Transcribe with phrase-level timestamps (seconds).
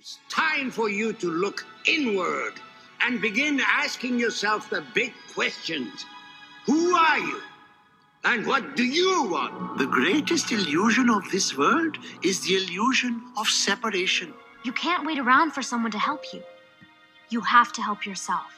[0.00, 2.54] It's time for you to look inward
[3.02, 6.06] and begin asking yourself the big questions.
[6.64, 7.42] Who are you?
[8.24, 9.76] And what do you want?
[9.76, 14.32] The greatest illusion of this world is the illusion of separation.
[14.64, 16.42] You can't wait around for someone to help you.
[17.28, 18.50] You have to help yourself.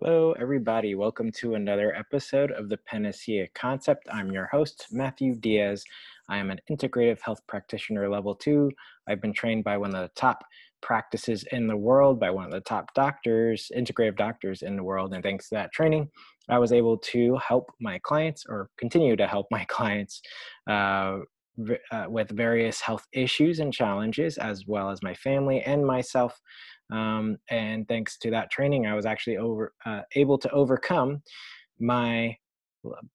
[0.00, 0.94] Hello, everybody.
[0.94, 4.08] Welcome to another episode of the Panacea Concept.
[4.10, 5.84] I'm your host, Mathew Diaz.
[6.30, 8.70] I am an integrative health practitioner level two.
[9.06, 10.44] I've been trained by one of the top
[10.80, 15.12] practices in the world, by one of the top doctors, integrative doctors in the world.
[15.12, 16.08] And thanks to that training,
[16.48, 20.22] I was able to help my clients or continue to help my clients
[20.70, 21.18] uh,
[21.90, 26.40] uh, with various health issues and challenges, as well as my family and myself.
[26.92, 31.22] Um, and thanks to that training, I was actually over uh, able to overcome
[31.80, 32.36] my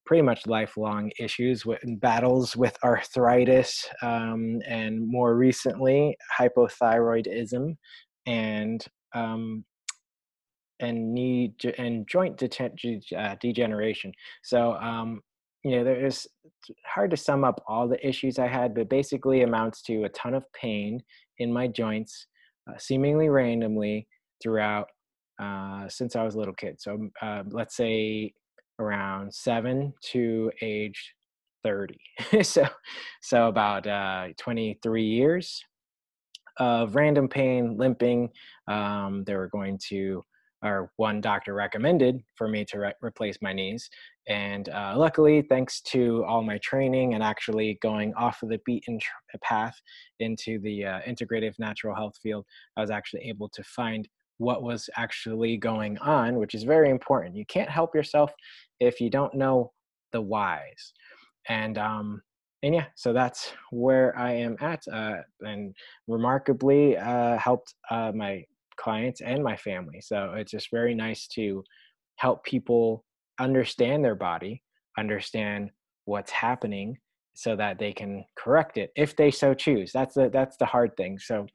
[0.06, 7.76] pretty much lifelong issues with battles with arthritis um, and more recently hypothyroidism
[8.26, 9.64] and um,
[10.80, 14.12] and knee and joint uh, degeneration.
[14.44, 15.22] So um,
[15.64, 16.28] you know there's
[16.86, 20.34] hard to sum up all the issues i had but basically amounts to a ton
[20.34, 21.02] of pain
[21.40, 22.28] in my joints
[22.70, 24.08] uh, seemingly randomly
[24.42, 24.88] throughout
[25.42, 28.32] uh, since i was a little kid so uh, let's say
[28.80, 31.16] around seven to age
[31.64, 32.00] 30.
[32.44, 32.66] so,
[33.22, 35.64] so about uh, 23 years
[36.58, 38.30] of random pain, limping.
[38.68, 40.24] Um, they were going to,
[40.64, 43.90] or one doctor recommended for me to re- replace my knees.
[44.28, 49.00] And uh, luckily, thanks to all my training and actually going off of the beaten
[49.00, 49.76] tr- path
[50.20, 54.08] into the uh, integrative natural health field, I was actually able to find
[54.40, 57.36] what was actually going on, which is very important.
[57.36, 58.32] You can't help yourself
[58.80, 59.72] if you don't know
[60.12, 60.94] the whys.
[61.50, 62.22] And um,
[62.64, 65.76] and yeah, so that's where I am at, uh, and
[66.08, 68.44] remarkably uh, helped uh, my
[68.78, 70.02] clients and my family.
[70.02, 71.64] So it's just very nice to
[72.18, 73.04] help people
[73.40, 74.64] understand their body,
[74.98, 75.70] understand
[76.06, 76.98] what's happening,
[77.34, 79.92] so that they can correct it if they so choose.
[79.94, 81.20] That's the that's the hard thing.
[81.20, 81.46] So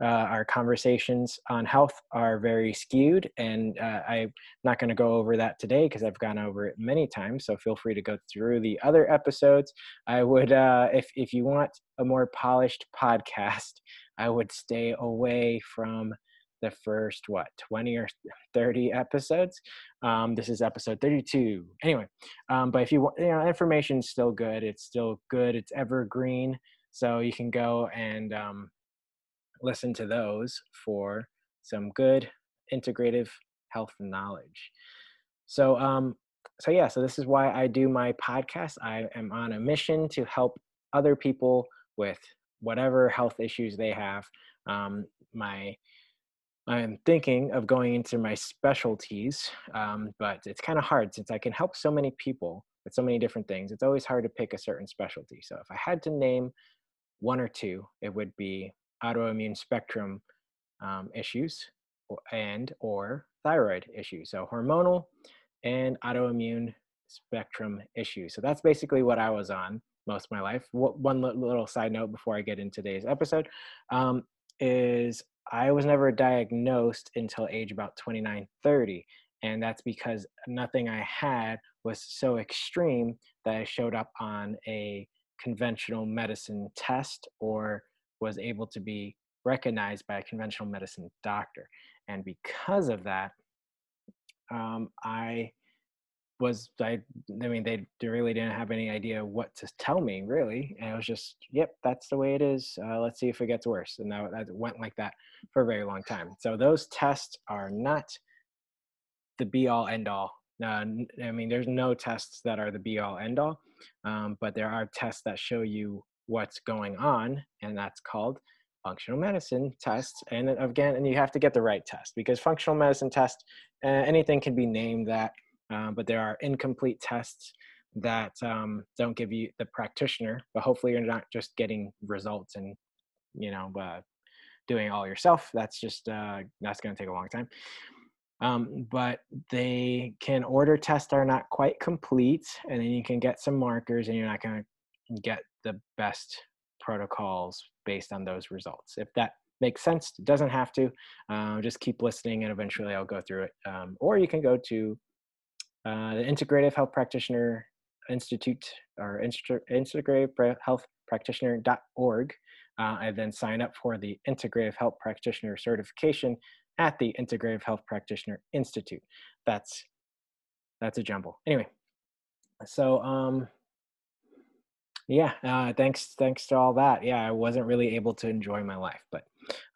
[0.00, 5.14] uh, our conversations on health are very skewed, and uh, I'm not going to go
[5.14, 7.46] over that today because I've gone over it many times.
[7.46, 9.72] So feel free to go through the other episodes.
[10.06, 13.74] I would, uh, if if you want a more polished podcast,
[14.18, 16.14] I would stay away from
[16.62, 18.08] the first what 20 or
[18.54, 19.60] 30 episodes
[20.02, 22.06] um, this is episode 32 anyway
[22.50, 26.58] um, but if you want you know information's still good it's still good it's evergreen
[26.90, 28.70] so you can go and um,
[29.62, 31.28] listen to those for
[31.62, 32.28] some good
[32.72, 33.28] integrative
[33.68, 34.70] health knowledge.
[35.46, 36.14] So, um,
[36.60, 38.74] so yeah, so this is why I do my podcast.
[38.82, 40.58] I am on a mission to help
[40.92, 42.18] other people with
[42.60, 44.24] whatever health issues they have.
[44.66, 45.74] Um, my
[46.68, 51.38] I'm thinking of going into my specialties, um, but it's kind of hard since I
[51.38, 53.72] can help so many people with so many different things.
[53.72, 55.40] It's always hard to pick a certain specialty.
[55.42, 56.50] So if I had to name
[57.20, 60.20] one or two, it would be autoimmune spectrum
[60.82, 61.64] um, issues
[62.32, 65.04] and or thyroid issues so hormonal
[65.64, 66.72] and autoimmune
[67.06, 71.66] spectrum issues so that's basically what i was on most of my life one little
[71.66, 73.48] side note before i get into today's episode
[73.90, 74.22] um,
[74.60, 79.04] is i was never diagnosed until age about 29 30
[79.42, 83.14] and that's because nothing i had was so extreme
[83.44, 85.06] that i showed up on a
[85.42, 87.82] conventional medicine test or
[88.20, 89.14] was able to be
[89.44, 91.68] recognized by a conventional medicine doctor.
[92.08, 93.30] And because of that,
[94.50, 95.50] um, I
[96.40, 97.00] was I
[97.42, 100.96] I mean they, really didn't have any idea what to tell me really and it
[100.96, 103.96] was just yep that's the way it is uh, let's see if it gets worse
[103.98, 105.14] and that, that went like that
[105.52, 108.04] for a very long time so those tests are not
[109.38, 110.32] the be all end all
[110.62, 110.84] uh,
[111.24, 113.60] I mean there's no tests that are the be all end all
[114.04, 118.38] um, but there are tests that show you what's going on, and that's called
[118.84, 120.22] functional medicine tests.
[120.30, 123.44] And again, and you have to get the right test because functional medicine test,
[123.84, 125.32] uh, anything can be named that,
[125.70, 127.52] uh, but there are incomplete tests
[127.96, 130.40] that um, don't give you the practitioner.
[130.54, 132.76] But hopefully, you're not just getting results and
[133.34, 134.00] you know uh,
[134.66, 135.50] doing all yourself.
[135.54, 137.48] That's just uh, that's going to take a long time.
[138.40, 139.20] Um, but
[139.50, 143.56] they can order tests that are not quite complete, and then you can get some
[143.56, 146.40] markers, and you're not going to get the best
[146.80, 148.94] protocols based on those results.
[148.96, 150.90] If that makes sense, doesn't have to.
[151.28, 153.52] Uh, just keep listening and eventually I'll go through it.
[153.66, 154.96] Um, or you can go to
[155.86, 157.66] uh, the Integrative Health Practitioner
[158.10, 158.64] Institute
[158.98, 162.34] or Integrative Health Practitioner.org.
[162.78, 166.36] uh, and then sign up for the Integrative Health Practitioner certification
[166.78, 169.02] at the Integrative Health Practitioner Institute.
[169.46, 169.84] That's
[170.80, 171.40] that's a jumble.
[171.46, 171.66] Anyway,
[172.64, 173.48] so um,
[175.08, 177.02] yeah, uh, thanks thanks to all that.
[177.02, 179.24] Yeah, I wasn't really able to enjoy my life, but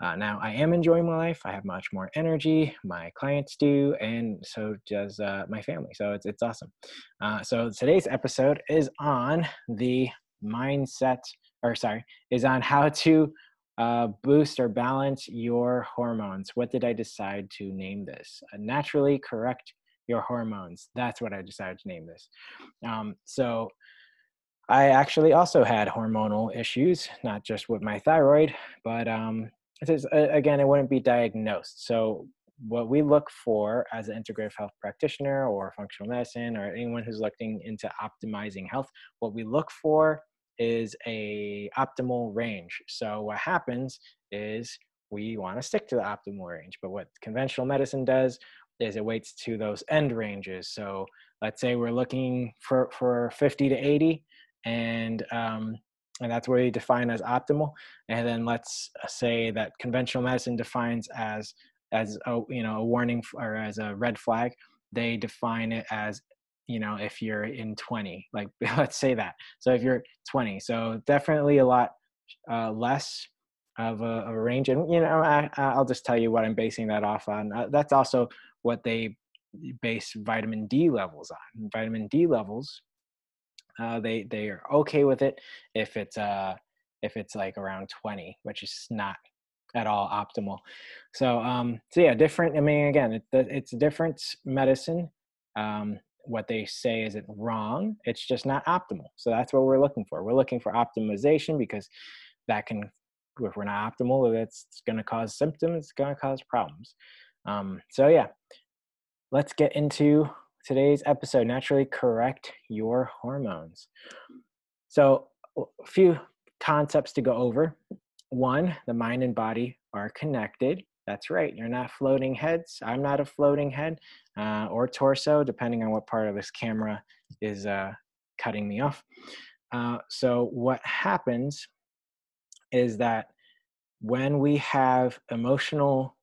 [0.02, 1.40] uh, now I am enjoying my life.
[1.44, 2.74] I have much more energy.
[2.84, 5.90] My clients do, and so does uh, my family.
[5.94, 6.72] So it's it's awesome.
[7.20, 10.08] Uh, so today's episode is on the
[10.44, 11.20] mindset,
[11.62, 13.32] or sorry, is on how to
[13.78, 16.50] uh, boost or balance your hormones.
[16.54, 18.42] What did I decide to name this?
[18.52, 19.72] Uh, naturally correct
[20.08, 20.88] your hormones.
[20.94, 22.28] That's what I decided to name this.
[22.86, 23.68] Um, so
[24.68, 28.54] I actually also had hormonal issues, not just with my thyroid,
[28.84, 29.50] but um,
[29.90, 31.86] again, it wouldn't be diagnosed.
[31.86, 32.26] So
[32.68, 37.20] what we look for as an integrative health practitioner or functional medicine or anyone who's
[37.20, 38.88] looking into optimizing health,
[39.18, 40.22] what we look for
[40.58, 42.80] is a optimal range.
[42.88, 43.98] So what happens
[44.30, 44.78] is
[45.10, 46.78] we want to stick to the optimal range.
[46.80, 48.38] But what conventional medicine does
[48.80, 50.68] is it waits to those end ranges.
[50.68, 51.06] So
[51.40, 54.24] let's say we're looking for, for 50 to 80
[54.64, 55.76] and um,
[56.20, 57.72] and that's where you define as optimal.
[58.08, 61.54] And then let's say that conventional medicine defines as
[61.92, 64.52] as a you know a warning or as a red flag.
[64.92, 66.20] They define it as
[66.66, 71.00] you know if you're in 20 like let's say that so if you're 20 so
[71.06, 71.90] definitely a lot
[72.50, 73.26] uh, less
[73.78, 76.54] of a, of a, range and you know I, i'll just tell you what i'm
[76.54, 78.28] basing that off on uh, that's also
[78.62, 79.16] what they
[79.80, 82.82] base vitamin d levels on vitamin d levels
[83.78, 85.38] uh, they they are okay with it
[85.74, 86.54] if it's uh
[87.02, 89.16] if it's like around 20 which is not
[89.74, 90.58] at all optimal.
[91.14, 95.08] So um so yeah different i mean again it, it's different medicine.
[95.56, 99.08] Um what they say isn't wrong it's just not optimal.
[99.16, 100.22] So that's what we're looking for.
[100.22, 101.88] We're looking for optimization because
[102.48, 102.90] that can
[103.40, 106.94] if we're not optimal it's going to cause symptoms it's going to cause problems.
[107.46, 108.26] Um, so yeah
[109.32, 110.28] let's get into
[110.64, 113.88] today's episode naturally correct your hormones
[114.88, 115.28] so
[115.58, 116.18] a few
[116.60, 117.76] concepts to go over
[118.30, 121.54] one the mind and body are connected that's right.
[121.54, 122.78] You're not floating heads.
[122.84, 123.98] I'm not a floating head
[124.38, 127.02] uh, or torso, depending on what part of this camera
[127.40, 127.92] is uh,
[128.38, 129.02] cutting me off.
[129.72, 131.66] Uh, so, what happens
[132.70, 133.26] is that
[134.00, 136.16] when we have emotional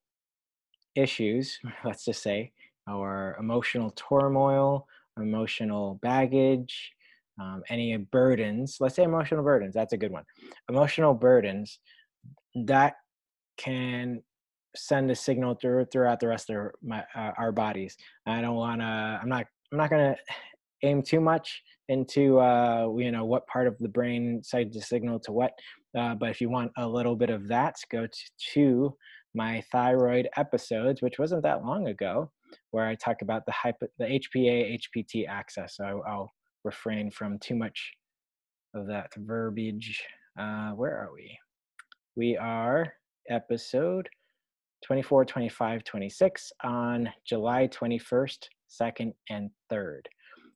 [0.96, 2.52] issues, let's just say,
[2.92, 4.88] or emotional turmoil,
[5.18, 6.92] emotional baggage,
[7.40, 10.24] um, any burdens, let's say emotional burdens, that's a good one.
[10.70, 11.80] Emotional burdens
[12.66, 12.96] that
[13.58, 14.22] can
[14.76, 17.98] send a signal through throughout the rest of my uh, our bodies.
[18.26, 18.86] I don't want to.
[18.86, 19.46] I'm not.
[19.72, 20.18] I'm not going to
[20.84, 25.20] aim too much into uh, you know what part of the brain sends the signal
[25.22, 25.52] to what.
[25.98, 28.96] Uh, but if you want a little bit of that, go to, to
[29.36, 32.32] my thyroid episodes, which wasn't that long ago,
[32.72, 35.76] where I talk about the hypo, the HPA HPT axis.
[35.76, 36.32] So I'll, I'll
[36.64, 37.94] refrain from too much
[38.74, 40.04] of that verbiage.
[40.40, 41.38] Uh, where are we?
[42.16, 42.94] We are
[43.30, 44.10] episode
[44.86, 48.48] 24, 25, 26 on July 21st,
[48.82, 50.02] 2nd, and 3rd.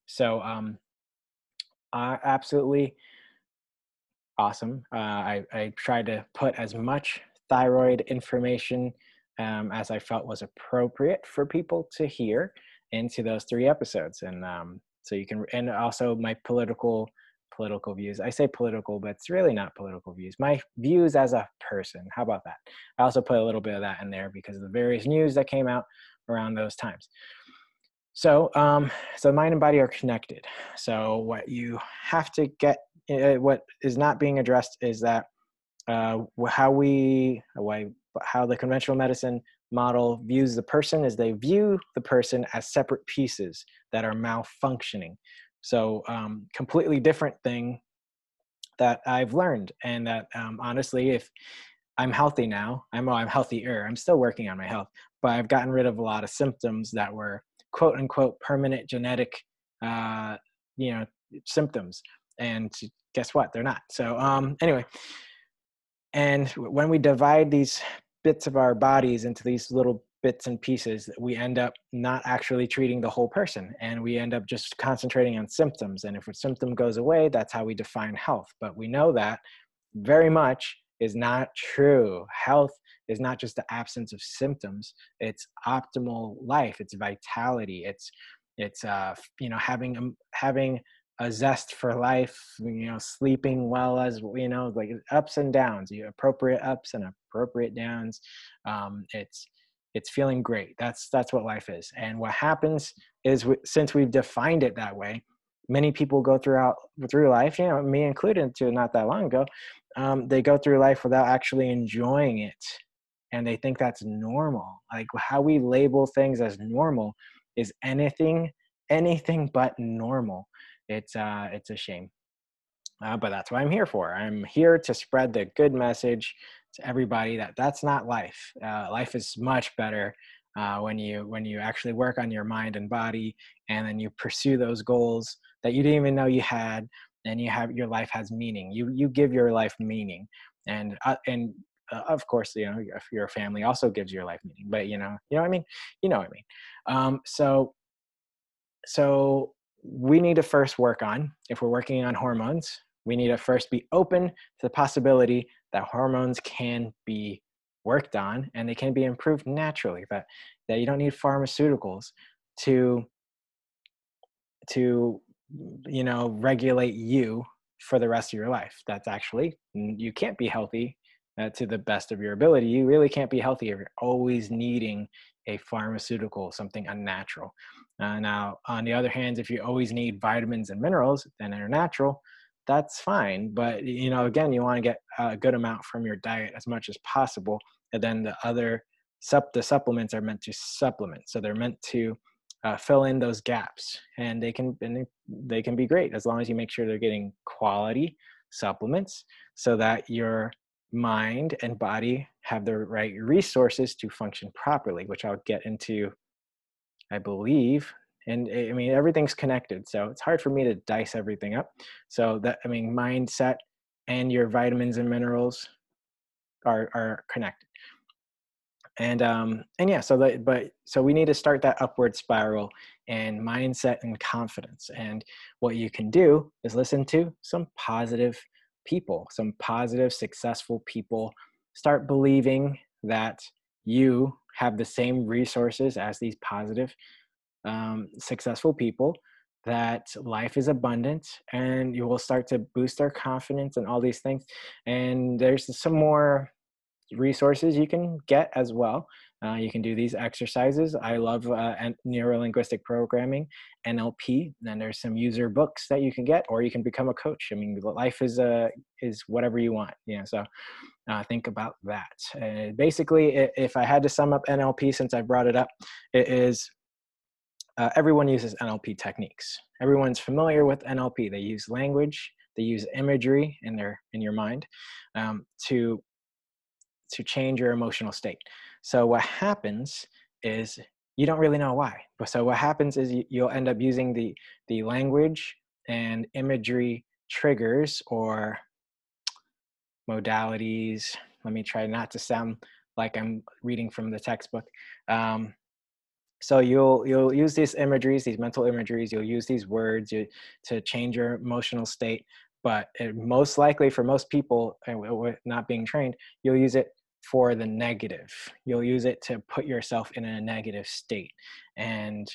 [0.05, 0.77] So, um,
[1.91, 2.95] uh, absolutely
[4.37, 4.83] awesome.
[4.93, 7.21] Uh, I, I tried to put as much
[7.53, 8.92] thyroid information
[9.37, 12.51] um, as I felt was appropriate for people to hear
[12.92, 14.23] into those three episodes.
[14.23, 17.07] And um, so you can, and also my political
[17.56, 18.19] political views.
[18.19, 20.33] I say political, but it's really not political views.
[20.39, 22.04] My views as a person.
[22.11, 22.56] How about that?
[22.97, 25.35] I also put a little bit of that in there because of the various news
[25.35, 25.83] that came out
[26.30, 27.07] around those times.
[28.13, 30.44] So, um, so mind and body are connected.
[30.75, 32.78] So, what you have to get,
[33.11, 35.25] uh, what is not being addressed is that
[35.87, 37.42] uh, how we,
[38.21, 43.04] how the conventional medicine model views the person is they view the person as separate
[43.07, 45.16] pieces that are malfunctioning
[45.63, 47.80] so um, completely different thing
[48.80, 51.30] that I've learned, and that um, honestly, if
[51.97, 53.85] I'm healthy now, I'm well, I'm healthier.
[53.87, 54.90] I'm still working on my health,
[55.21, 59.31] but I've gotten rid of a lot of symptoms that were quote unquote permanent genetic,
[59.81, 60.35] uh,
[60.75, 61.06] you know,
[61.45, 62.02] symptoms.
[62.40, 62.71] And
[63.16, 63.54] guess what?
[63.54, 63.81] They're not.
[63.90, 64.85] So um, anyway,
[66.13, 67.81] and when we divide these
[68.23, 72.65] bits of our bodies into these little bits and pieces, we end up not actually
[72.65, 76.05] treating the whole person and we end up just concentrating on symptoms.
[76.05, 78.47] And if a symptom goes away, that's how we define health.
[78.61, 79.39] But we know that
[79.95, 82.25] very much is not true.
[82.31, 82.71] Health
[83.09, 88.09] is not just the absence of symptoms, it's optimal life, it's vitality, it's
[88.57, 90.79] it's uh, you know having um, having
[91.19, 95.91] a zest for life you know sleeping well as you know like ups and downs
[95.91, 98.19] you appropriate ups and appropriate downs
[98.65, 99.47] um, it's
[99.93, 100.75] it's feeling great.
[100.79, 101.91] That's that's what life is.
[101.95, 102.93] And what happens
[103.23, 105.23] is we, since we've defined it that way
[105.69, 106.75] many people go throughout
[107.09, 109.45] through life you know me included to not that long ago
[109.95, 112.65] um, they go through life without actually enjoying it.
[113.31, 114.81] And they think that's normal.
[114.91, 117.15] Like how we label things as normal
[117.55, 118.51] is anything
[118.89, 120.45] anything but normal
[120.90, 122.09] it's uh it's a shame.
[123.04, 124.13] Uh, but that's what i'm here for.
[124.13, 126.33] I'm here to spread the good message
[126.75, 128.52] to everybody that that's not life.
[128.63, 130.13] Uh, life is much better
[130.57, 133.35] uh, when you when you actually work on your mind and body
[133.69, 136.87] and then you pursue those goals that you didn't even know you had
[137.25, 138.71] and you have your life has meaning.
[138.71, 140.28] You you give your life meaning.
[140.68, 141.54] And uh, and
[141.92, 144.97] uh, of course you know if your family also gives your life meaning but you
[144.97, 145.66] know you know what i mean?
[146.02, 146.44] You know what i mean.
[146.87, 147.73] Um, so
[148.85, 153.37] so we need to first work on if we're working on hormones we need to
[153.37, 157.42] first be open to the possibility that hormones can be
[157.85, 160.25] worked on and they can be improved naturally that
[160.69, 162.11] that you don't need pharmaceuticals
[162.57, 163.04] to
[164.69, 165.21] to
[165.85, 167.44] you know regulate you
[167.80, 168.81] for the rest of your life.
[168.87, 170.97] That's actually you can't be healthy
[171.40, 172.68] uh, to the best of your ability.
[172.68, 175.07] You really can't be healthy if you're always needing
[175.47, 177.54] a pharmaceutical something unnatural.
[178.02, 181.69] Uh, now on the other hand if you always need vitamins and minerals then they're
[181.69, 182.21] natural
[182.66, 186.16] that's fine but you know again you want to get a good amount from your
[186.18, 187.59] diet as much as possible
[187.94, 188.83] and then the other
[189.19, 192.18] sup the supplements are meant to supplement so they're meant to
[192.64, 196.40] uh, fill in those gaps and they can and they can be great as long
[196.40, 198.18] as you make sure they're getting quality
[198.52, 200.52] supplements so that your
[200.94, 206.12] mind and body have the right resources to function properly which i'll get into
[207.12, 207.92] i believe
[208.28, 211.71] and eh, i mean everything's connected so it's hard for me to dice everything up.
[212.09, 213.56] So that i mean mindset
[214.07, 215.68] and your vitamins and minerals
[216.66, 217.68] are are connected.
[219.00, 222.69] And um and yeah so that but so we need to start that upward spiral
[223.07, 224.90] and mindset and confidence.
[224.95, 225.26] And
[225.59, 228.40] what you can do is listen to some positive
[228.85, 231.33] people some positive successful people
[231.73, 233.40] start believing that
[233.85, 236.94] you have the same resources as these positive
[237.66, 239.16] um, successful people
[239.66, 244.19] that life is abundant and you will start to boost their confidence and all these
[244.19, 244.45] things
[244.85, 246.52] and there's some more
[247.18, 249.07] resources you can get as well.
[249.44, 250.95] Uh, you can do these exercises.
[250.95, 251.76] I love uh,
[252.07, 253.47] neurolinguistic programming,
[253.85, 254.54] NLP.
[254.66, 257.50] And there's some user books that you can get, or you can become a coach.
[257.52, 258.69] I mean, life is uh,
[259.02, 259.94] is whatever you want.
[260.06, 260.44] You know, so
[261.09, 262.42] uh, think about that.
[262.42, 265.68] Uh, basically, if I had to sum up NLP, since I brought it up,
[266.14, 266.69] it is
[267.78, 269.57] uh, everyone uses NLP techniques.
[269.81, 271.31] Everyone's familiar with NLP.
[271.31, 274.66] They use language, they use imagery in their in your mind
[275.16, 276.02] um, to
[277.14, 278.38] to change your emotional state.
[278.83, 280.06] So what happens
[280.44, 280.78] is
[281.16, 282.02] you don't really know why.
[282.19, 284.35] But so what happens is you, you'll end up using the
[284.68, 285.56] the language
[285.87, 288.57] and imagery triggers or
[290.09, 291.16] modalities.
[291.45, 292.57] Let me try not to sound
[292.97, 294.66] like I'm reading from the textbook.
[295.07, 295.54] Um,
[296.42, 299.13] so you'll you'll use these imageries, these mental imageries.
[299.13, 300.28] You'll use these words you,
[300.66, 302.25] to change your emotional state.
[302.63, 304.78] But it, most likely, for most people,
[305.45, 306.90] not being trained, you'll use it
[307.30, 308.31] for the negative.
[308.65, 311.31] You'll use it to put yourself in a negative state
[311.77, 312.27] and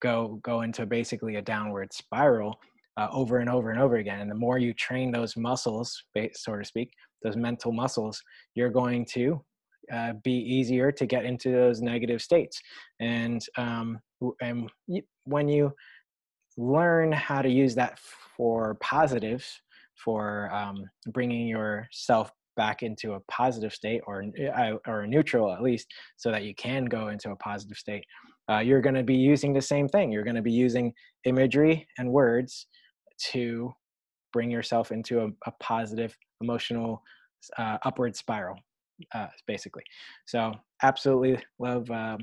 [0.00, 2.60] go go into basically a downward spiral
[2.96, 4.20] uh, over and over and over again.
[4.20, 6.90] And the more you train those muscles, so to speak,
[7.22, 8.20] those mental muscles,
[8.54, 9.44] you're going to
[9.92, 12.60] uh, be easier to get into those negative states.
[13.00, 13.98] And um,
[14.40, 14.70] and
[15.24, 15.72] when you
[16.56, 17.98] learn how to use that
[18.36, 19.60] for positives,
[20.04, 24.24] for um, bringing yourself back into a positive state or
[24.86, 25.86] or a neutral at least
[26.16, 28.04] so that you can go into a positive state
[28.50, 30.10] uh, you're going to be using the same thing.
[30.10, 30.92] You're going to be using
[31.24, 32.66] imagery and words
[33.30, 33.72] to
[34.32, 37.02] bring yourself into a, a positive emotional
[37.58, 38.56] uh, upward spiral
[39.14, 39.82] uh, basically.
[40.26, 42.18] So absolutely love um,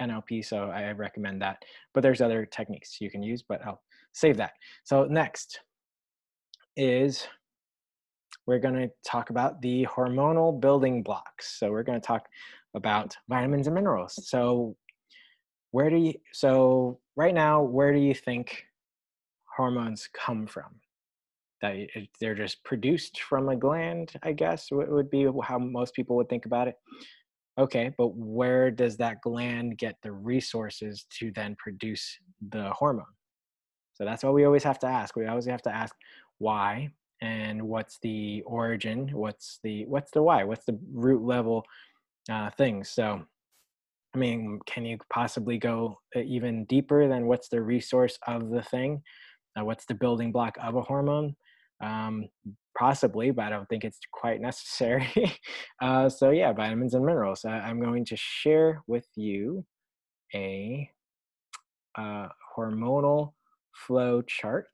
[0.00, 1.62] nlp so i recommend that.
[1.94, 4.52] But there's other techniques you can use but i'll save that.
[4.84, 5.60] So next
[6.76, 7.26] is
[8.46, 11.58] we're going to talk about the hormonal building blocks.
[11.58, 12.26] So we're going to talk
[12.74, 14.18] about vitamins and minerals.
[14.28, 14.76] So
[15.70, 18.64] where do you so right now where do you think
[19.56, 20.80] hormones come from?
[21.60, 21.76] That
[22.20, 26.46] they're just produced from a gland, I guess would be how most people would think
[26.46, 26.74] about it.
[27.58, 32.18] Okay, but where does that gland get the resources to then produce
[32.50, 33.04] the hormone?
[33.94, 35.14] So that's what we always have to ask.
[35.14, 35.94] We always have to ask
[36.38, 41.64] why and what's the origin, what's the what's the why, what's the root level
[42.30, 42.90] uh, things.
[42.90, 43.22] So,
[44.14, 48.62] I mean, can you possibly go uh, even deeper than what's the resource of the
[48.62, 49.02] thing?
[49.58, 51.36] Uh, what's the building block of a hormone?
[51.82, 52.28] Um,
[52.76, 55.08] possibly, but I don't think it's quite necessary.
[55.82, 57.44] uh, so yeah, vitamins and minerals.
[57.44, 59.64] I'm going to share with you
[60.34, 60.90] a
[61.96, 63.32] uh, hormonal
[63.74, 64.68] flow chart.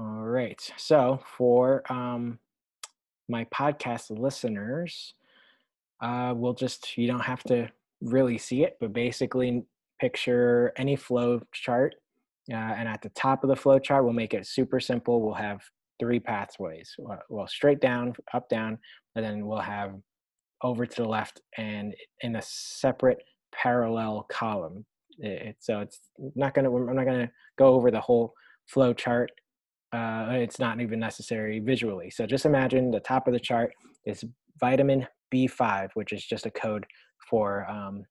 [0.00, 0.60] All right.
[0.76, 2.38] So for um,
[3.28, 5.14] my podcast listeners,
[6.00, 7.68] uh, we'll just, you don't have to
[8.00, 9.64] really see it, but basically
[10.00, 11.96] picture any flow chart.
[12.50, 15.20] Uh, and at the top of the flow chart, we'll make it super simple.
[15.20, 15.62] We'll have
[15.98, 16.94] three pathways.
[17.28, 18.78] Well, straight down, up, down,
[19.16, 19.94] and then we'll have
[20.62, 24.86] over to the left and in a separate parallel column.
[25.18, 26.00] It, so it's
[26.36, 26.72] not gonna.
[26.72, 28.32] I'm not gonna go over the whole
[28.66, 29.30] flow chart.
[29.92, 32.10] Uh, it's not even necessary visually.
[32.10, 33.72] So just imagine the top of the chart
[34.04, 34.24] is
[34.60, 36.84] vitamin B5, which is just a code
[37.30, 38.04] for um,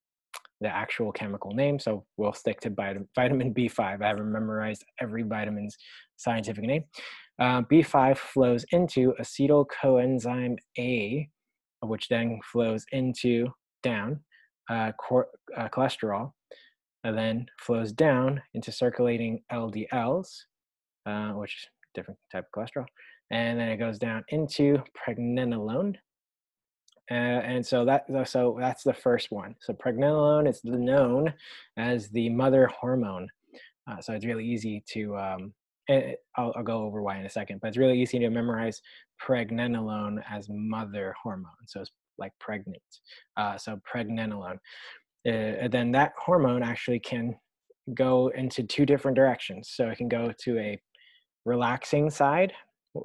[0.62, 1.80] the actual chemical name.
[1.80, 4.02] So we'll stick to vitamin B5.
[4.02, 5.76] I haven't memorized every vitamin's
[6.18, 6.84] scientific name.
[7.40, 11.30] Uh, B5 flows into acetyl coenzyme A,
[11.84, 13.48] which then flows into
[13.84, 14.22] down
[14.70, 14.92] uh,
[15.56, 16.32] uh, cholesterol,
[17.04, 20.28] and then flows down into circulating LDLs,
[21.08, 22.86] uh, which is different type of cholesterol,
[23.32, 25.96] and then it goes down into pregnenolone.
[27.10, 29.56] Uh, and so that so that's the first one.
[29.62, 31.34] So pregnenolone is known
[31.78, 33.28] as the mother hormone.
[33.90, 35.54] Uh, so it's really easy to um,
[35.90, 38.82] I'll, I'll, go over why in a second, but it's really easy to memorize
[39.26, 41.52] pregnenolone as mother hormone.
[41.66, 42.82] So it's like pregnant.
[43.38, 44.58] Uh, so pregnenolone.
[45.28, 47.36] Uh, then that hormone actually can
[47.94, 49.70] go into two different directions.
[49.74, 50.80] So it can go to a
[51.48, 52.52] relaxing side,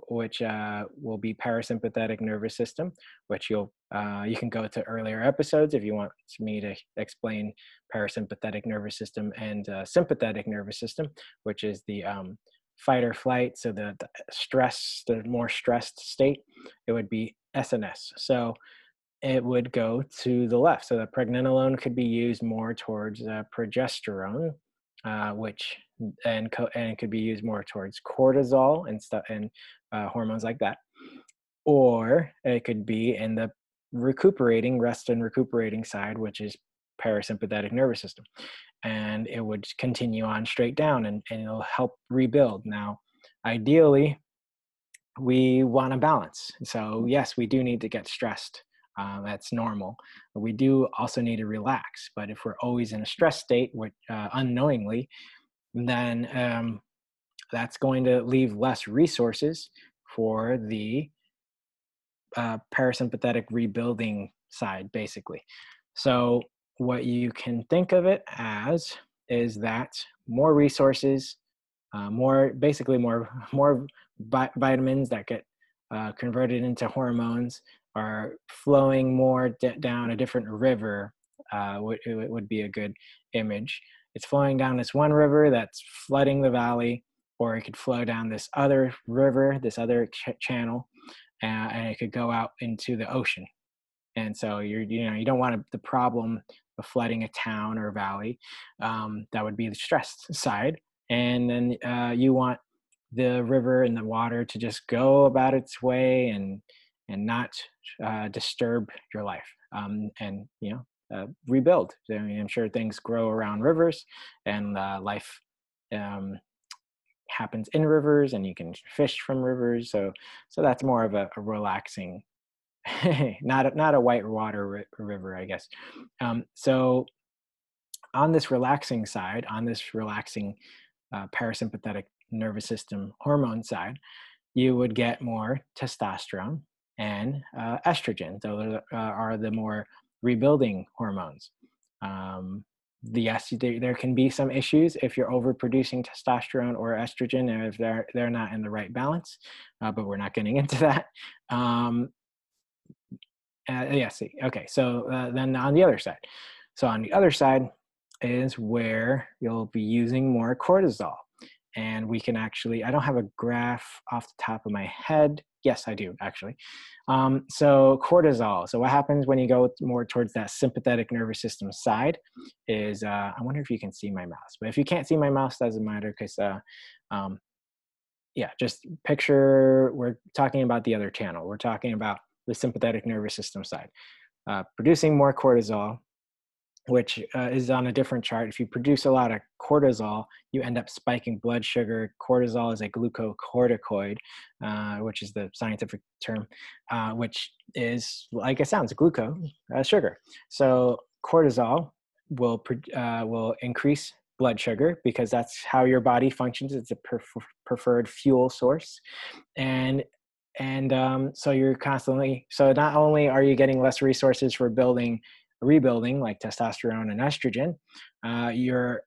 [0.08, 2.92] which uh, will be parasympathetic nervous system,
[3.28, 7.52] which you'll uh, you can go to earlier episodes if you want me to explain
[7.94, 11.06] parasympathetic nervous system and uh, sympathetic nervous system,
[11.44, 12.36] which is the um,
[12.76, 13.56] fight or flight.
[13.56, 16.40] So the, the, stress, the more stressed state,
[16.86, 18.12] it would be SNS.
[18.16, 18.54] So
[19.22, 20.86] it would go to the left.
[20.86, 24.50] So the pregnenolone could be used more towards uh, progesterone,
[25.04, 25.76] uh, which
[26.24, 29.50] and co- and could be used more towards cortisol and stuff and
[29.92, 30.78] uh, hormones like that,
[31.64, 33.50] or it could be in the
[33.92, 36.56] recuperating rest and recuperating side, which is
[37.02, 38.24] parasympathetic nervous system,
[38.84, 42.62] and it would continue on straight down and, and it'll help rebuild.
[42.64, 43.00] Now,
[43.44, 44.18] ideally,
[45.20, 46.50] we want to balance.
[46.64, 48.62] So yes, we do need to get stressed
[48.98, 49.96] uh, that's normal.
[50.34, 53.92] We do also need to relax, but if we're always in a stress state, which,
[54.10, 55.08] uh, unknowingly,
[55.74, 56.80] then um,
[57.50, 59.70] that's going to leave less resources
[60.14, 61.08] for the
[62.36, 65.42] uh, parasympathetic rebuilding side, basically.
[65.94, 66.42] So,
[66.78, 68.90] what you can think of it as
[69.28, 69.92] is that
[70.26, 71.36] more resources,
[71.94, 73.86] uh, more basically more more
[74.56, 75.44] vitamins that get
[75.90, 77.60] uh, converted into hormones
[77.94, 81.12] are flowing more d- down a different river
[81.52, 82.94] uh, would, would be a good
[83.34, 83.80] image.
[84.14, 87.04] It's flowing down this one river that's flooding the valley,
[87.38, 90.88] or it could flow down this other river, this other ch- channel,
[91.42, 93.46] uh, and it could go out into the ocean.
[94.16, 96.42] And so you're, you know, you don't want the problem
[96.78, 98.38] of flooding a town or a valley.
[98.80, 100.76] Um, that would be the stressed side.
[101.10, 102.58] And then uh, you want
[103.12, 106.62] the river and the water to just go about its way and
[107.08, 107.50] and not
[108.04, 109.46] uh, disturb your life
[109.76, 111.94] um, and you know uh, rebuild.
[112.10, 114.04] I mean, i'm sure things grow around rivers
[114.46, 115.40] and uh, life
[115.92, 116.38] um,
[117.28, 119.90] happens in rivers and you can fish from rivers.
[119.90, 120.12] So
[120.48, 122.22] so that's more of a, a relaxing
[123.42, 125.68] not a, not a white water ri- river i guess.
[126.20, 127.06] Um, so
[128.14, 130.56] on this relaxing side on this relaxing
[131.14, 133.98] uh, parasympathetic nervous system hormone side
[134.54, 136.60] you would get more testosterone
[136.98, 138.40] and uh, estrogen.
[138.40, 139.86] Those uh, are the more
[140.22, 141.50] rebuilding hormones.
[142.00, 142.64] Um,
[143.02, 147.66] the, yes, there, there, can be some issues if you're overproducing testosterone or estrogen, and
[147.66, 149.38] if they're they're not in the right balance.
[149.80, 151.06] Uh, but we're not getting into that.
[151.50, 152.10] Um,
[153.68, 154.66] uh, yeah, see, okay.
[154.68, 156.18] So uh, then on the other side,
[156.76, 157.68] so on the other side
[158.20, 161.14] is where you'll be using more cortisol,
[161.74, 162.84] and we can actually.
[162.84, 166.56] I don't have a graph off the top of my head Yes, I do actually.
[167.08, 168.68] Um, so cortisol.
[168.68, 172.18] So what happens when you go more towards that sympathetic nervous system side
[172.68, 175.16] is uh, I wonder if you can see my mouse, but if you can't see
[175.16, 176.58] my mouse, doesn't matter because uh,
[177.10, 177.38] um,
[178.34, 181.46] yeah, just picture we're talking about the other channel.
[181.46, 183.88] We're talking about the sympathetic nervous system side,
[184.50, 185.98] uh, producing more cortisol
[186.88, 188.48] which uh, is on a different chart.
[188.48, 192.14] If you produce a lot of cortisol, you end up spiking blood sugar.
[192.20, 194.16] Cortisol is a glucocorticoid,
[194.64, 196.46] uh, which is the scientific term,
[196.90, 199.36] uh, which is, like it sounds, glucose,
[199.76, 200.18] uh, sugar.
[200.48, 201.92] So cortisol
[202.30, 202.64] will
[202.96, 206.74] uh, will increase blood sugar because that's how your body functions.
[206.74, 206.98] It's a
[207.64, 209.00] preferred fuel source,
[209.56, 210.02] and
[210.58, 212.46] and um, so you're constantly.
[212.50, 215.20] So not only are you getting less resources for building
[215.62, 217.74] rebuilding like testosterone and estrogen,
[218.26, 219.02] uh, you're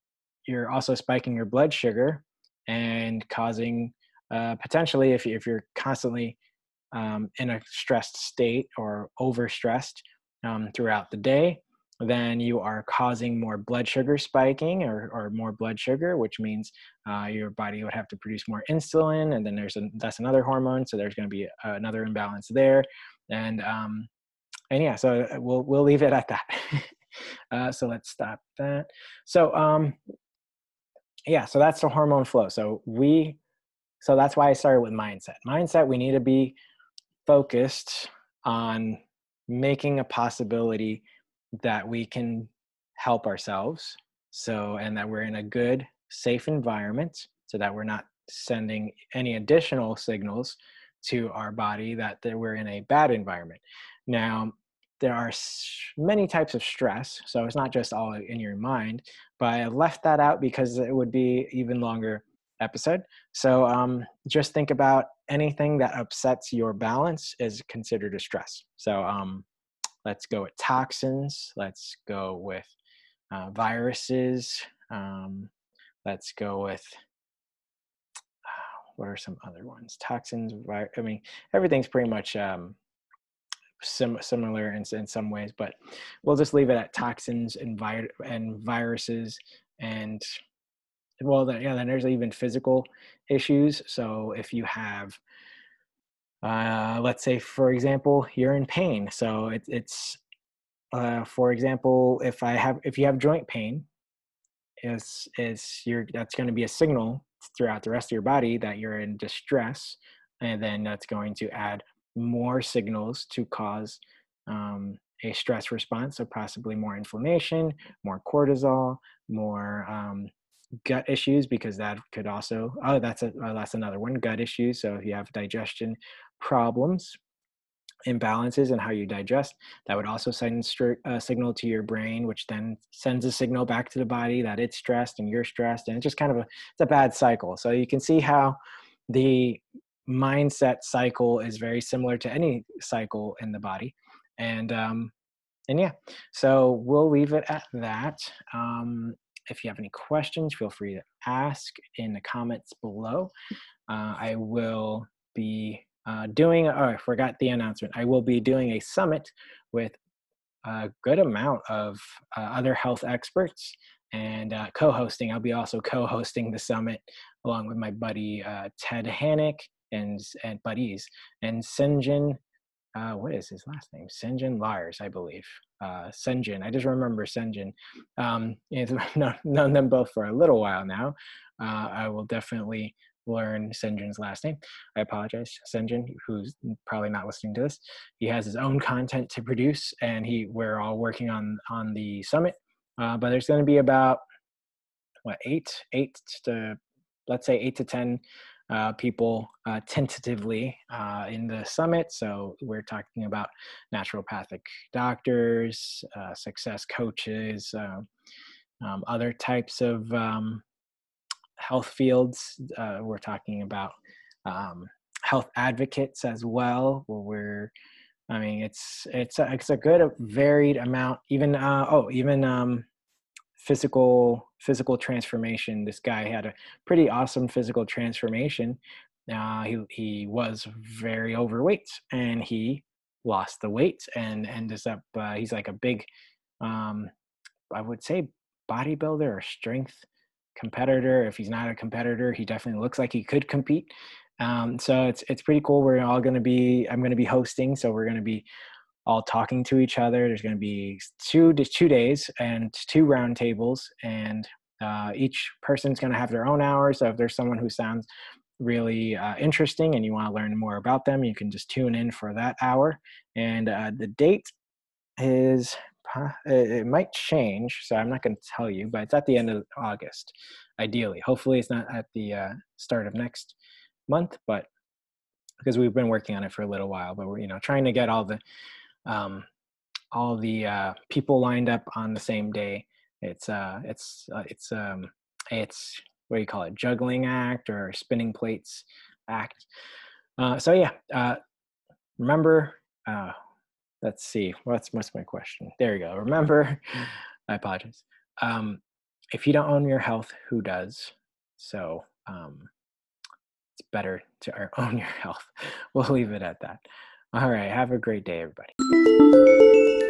[0.47, 2.23] you're also spiking your blood sugar
[2.67, 3.91] and causing
[4.33, 6.37] uh, potentially if, if you're constantly
[6.95, 9.93] um, in a stressed state or overstressed
[10.45, 11.59] um, throughout the day
[12.01, 16.71] then you are causing more blood sugar spiking or, or more blood sugar which means
[17.09, 20.43] uh, your body would have to produce more insulin and then there's a, that's another
[20.43, 22.83] hormone so there's going to be another imbalance there.
[23.31, 24.07] And um,
[24.71, 26.43] and yeah, so uh, we'll we'll leave it at that.
[27.51, 28.87] uh, so let's stop that.
[29.25, 29.93] So um,
[31.27, 32.49] yeah, so that's the hormone flow.
[32.49, 33.37] So we,
[34.01, 35.35] so that's why I started with mindset.
[35.47, 36.55] Mindset, we need to be
[37.25, 38.09] focused
[38.43, 38.97] on
[39.47, 41.03] making a possibility
[41.63, 42.47] that we can
[42.97, 43.95] help ourselves.
[44.31, 49.35] So and that we're in a good, safe environment, so that we're not sending any
[49.35, 50.57] additional signals
[51.07, 53.61] to our body that, that we're in a bad environment.
[54.07, 54.53] Now,
[55.01, 55.31] there are
[55.97, 59.01] many types of stress, so it's not just all in your mind,
[59.39, 62.23] but I left that out because it would be even longer
[62.61, 63.01] episode.
[63.33, 68.63] So um, just think about anything that upsets your balance is considered a stress.
[68.77, 69.43] So um,
[70.05, 71.51] let's go with toxins.
[71.55, 72.67] Let's go with
[73.31, 74.61] uh, viruses.
[74.91, 75.49] Um,
[76.05, 76.85] let's go with
[78.95, 79.97] what are some other ones?
[80.01, 80.53] Toxins.
[80.71, 81.21] I mean,
[81.53, 82.75] everything's pretty much um,
[83.85, 85.73] sim- similar in, in some ways, but
[86.23, 89.37] we'll just leave it at toxins and, vi- and viruses
[89.79, 90.21] and
[91.21, 92.85] well, yeah, then there's even physical
[93.29, 93.81] issues.
[93.87, 95.17] So if you have,
[96.43, 99.09] uh, let's say, for example, you're in pain.
[99.11, 100.17] So it, it's,
[100.93, 103.85] uh, for example, if I have, if you have joint pain,
[104.83, 107.25] is is you're that's going to be a signal
[107.57, 109.97] throughout the rest of your body that you're in distress,
[110.41, 111.81] and then that's going to add
[112.15, 113.99] more signals to cause
[114.47, 117.73] um, a stress response, so possibly more inflammation,
[118.03, 118.97] more cortisol,
[119.29, 120.27] more um,
[120.85, 124.81] gut issues, because that could also oh that's a oh, that's another one gut issues.
[124.81, 125.95] So if you have digestion
[126.41, 127.15] problems,
[128.07, 129.55] imbalances in how you digest,
[129.87, 133.65] that would also send a uh, signal to your brain, which then sends a signal
[133.65, 136.37] back to the body that it's stressed and you're stressed, and it's just kind of
[136.37, 137.57] a it's a bad cycle.
[137.57, 138.55] So you can see how
[139.09, 139.59] the
[140.09, 143.93] mindset cycle is very similar to any cycle in the body.
[144.37, 145.11] And um
[145.67, 145.91] and yeah
[146.33, 148.17] so we'll leave it at that.
[148.53, 149.15] Um
[149.49, 153.29] if you have any questions feel free to ask in the comments below.
[153.89, 157.93] Uh, i will be uh, doing oh i forgot the announcement.
[157.95, 159.29] I will be doing a summit
[159.71, 159.91] with
[160.65, 161.99] a good amount of
[162.37, 163.71] uh, other health experts
[164.13, 165.31] and uh, co-hosting.
[165.31, 167.01] I'll be also co-hosting the summit
[167.45, 169.57] along with my buddy uh, ted hannick
[169.91, 171.07] and and Paris.
[171.41, 172.37] and Senjin.
[172.97, 174.07] Uh, what is his last name?
[174.07, 175.43] Senjin Lars, I believe.
[175.83, 176.63] Uh, Senjin.
[176.63, 177.73] I just remember Senjin.
[178.17, 181.13] Um, I've known, known them both for a little while now.
[181.61, 182.95] Uh, I will definitely
[183.27, 184.57] learn Senjin's last name.
[184.95, 187.79] I apologize, Senjin, who's probably not listening to this.
[188.19, 192.23] He has his own content to produce, and he we're all working on on the
[192.23, 192.55] summit.
[193.01, 194.19] Uh, but there's going to be about
[195.23, 196.77] what eight, eight to
[197.27, 198.19] let's say eight to ten
[198.69, 202.11] uh, people uh, tentatively uh, in the summit.
[202.11, 203.49] So we're talking about
[203.93, 204.61] naturopathic
[204.93, 208.07] doctors, uh, success coaches, um,
[208.85, 210.63] um, other types of um,
[211.57, 212.59] health fields.
[212.77, 213.91] Uh, we're talking about
[214.45, 214.87] um,
[215.23, 217.71] health advocates as well, where we're
[218.29, 221.19] I mean, it's it's a, it's a good varied amount.
[221.29, 222.83] Even uh, oh, even um,
[223.65, 225.85] physical physical transformation.
[225.85, 226.53] This guy had a
[226.85, 228.77] pretty awesome physical transformation.
[229.31, 230.67] Uh, he he was
[230.99, 232.83] very overweight and he
[233.23, 236.05] lost the weight and ends up uh, he's like a big
[236.61, 237.09] um,
[237.73, 238.27] I would say
[238.69, 239.95] bodybuilder or strength
[240.55, 241.25] competitor.
[241.25, 243.91] If he's not a competitor, he definitely looks like he could compete.
[244.39, 245.81] Um, so it's it's pretty cool.
[245.81, 246.87] We're all going to be.
[246.89, 248.45] I'm going to be hosting, so we're going to be
[249.05, 250.27] all talking to each other.
[250.27, 254.47] There's going to be two two days and two roundtables, and
[254.81, 256.99] uh, each person's going to have their own hours.
[256.99, 258.05] So if there's someone who sounds
[258.59, 261.95] really uh, interesting and you want to learn more about them, you can just tune
[261.95, 262.99] in for that hour.
[263.35, 264.51] And uh, the date
[265.17, 265.75] is
[266.45, 269.49] it might change, so I'm not going to tell you, but it's at the end
[269.49, 270.31] of August,
[270.79, 271.21] ideally.
[271.25, 273.55] Hopefully, it's not at the uh, start of next
[274.07, 274.65] month, but
[275.57, 277.85] because we've been working on it for a little while, but we're you know trying
[277.85, 278.39] to get all the
[279.05, 279.43] um,
[280.11, 282.85] all the uh, people lined up on the same day.
[283.21, 285.09] It's uh, it's uh, it's um,
[285.51, 286.75] it's what do you call it?
[286.75, 288.83] Juggling act or spinning plates
[289.29, 289.65] act.
[290.37, 291.35] Uh, so yeah, uh,
[292.17, 292.75] remember.
[293.07, 293.31] Uh,
[294.01, 294.53] let's see.
[294.63, 295.71] What's what's my question?
[295.79, 296.15] There you go.
[296.15, 296.79] Remember.
[297.49, 298.03] I apologize.
[298.41, 298.81] Um,
[299.33, 301.11] if you don't own your health, who does?
[301.57, 302.69] So um,
[303.77, 305.45] it's better to own your health.
[305.93, 306.79] We'll leave it at that.
[307.33, 307.69] All right.
[307.69, 310.04] Have a great day, everybody.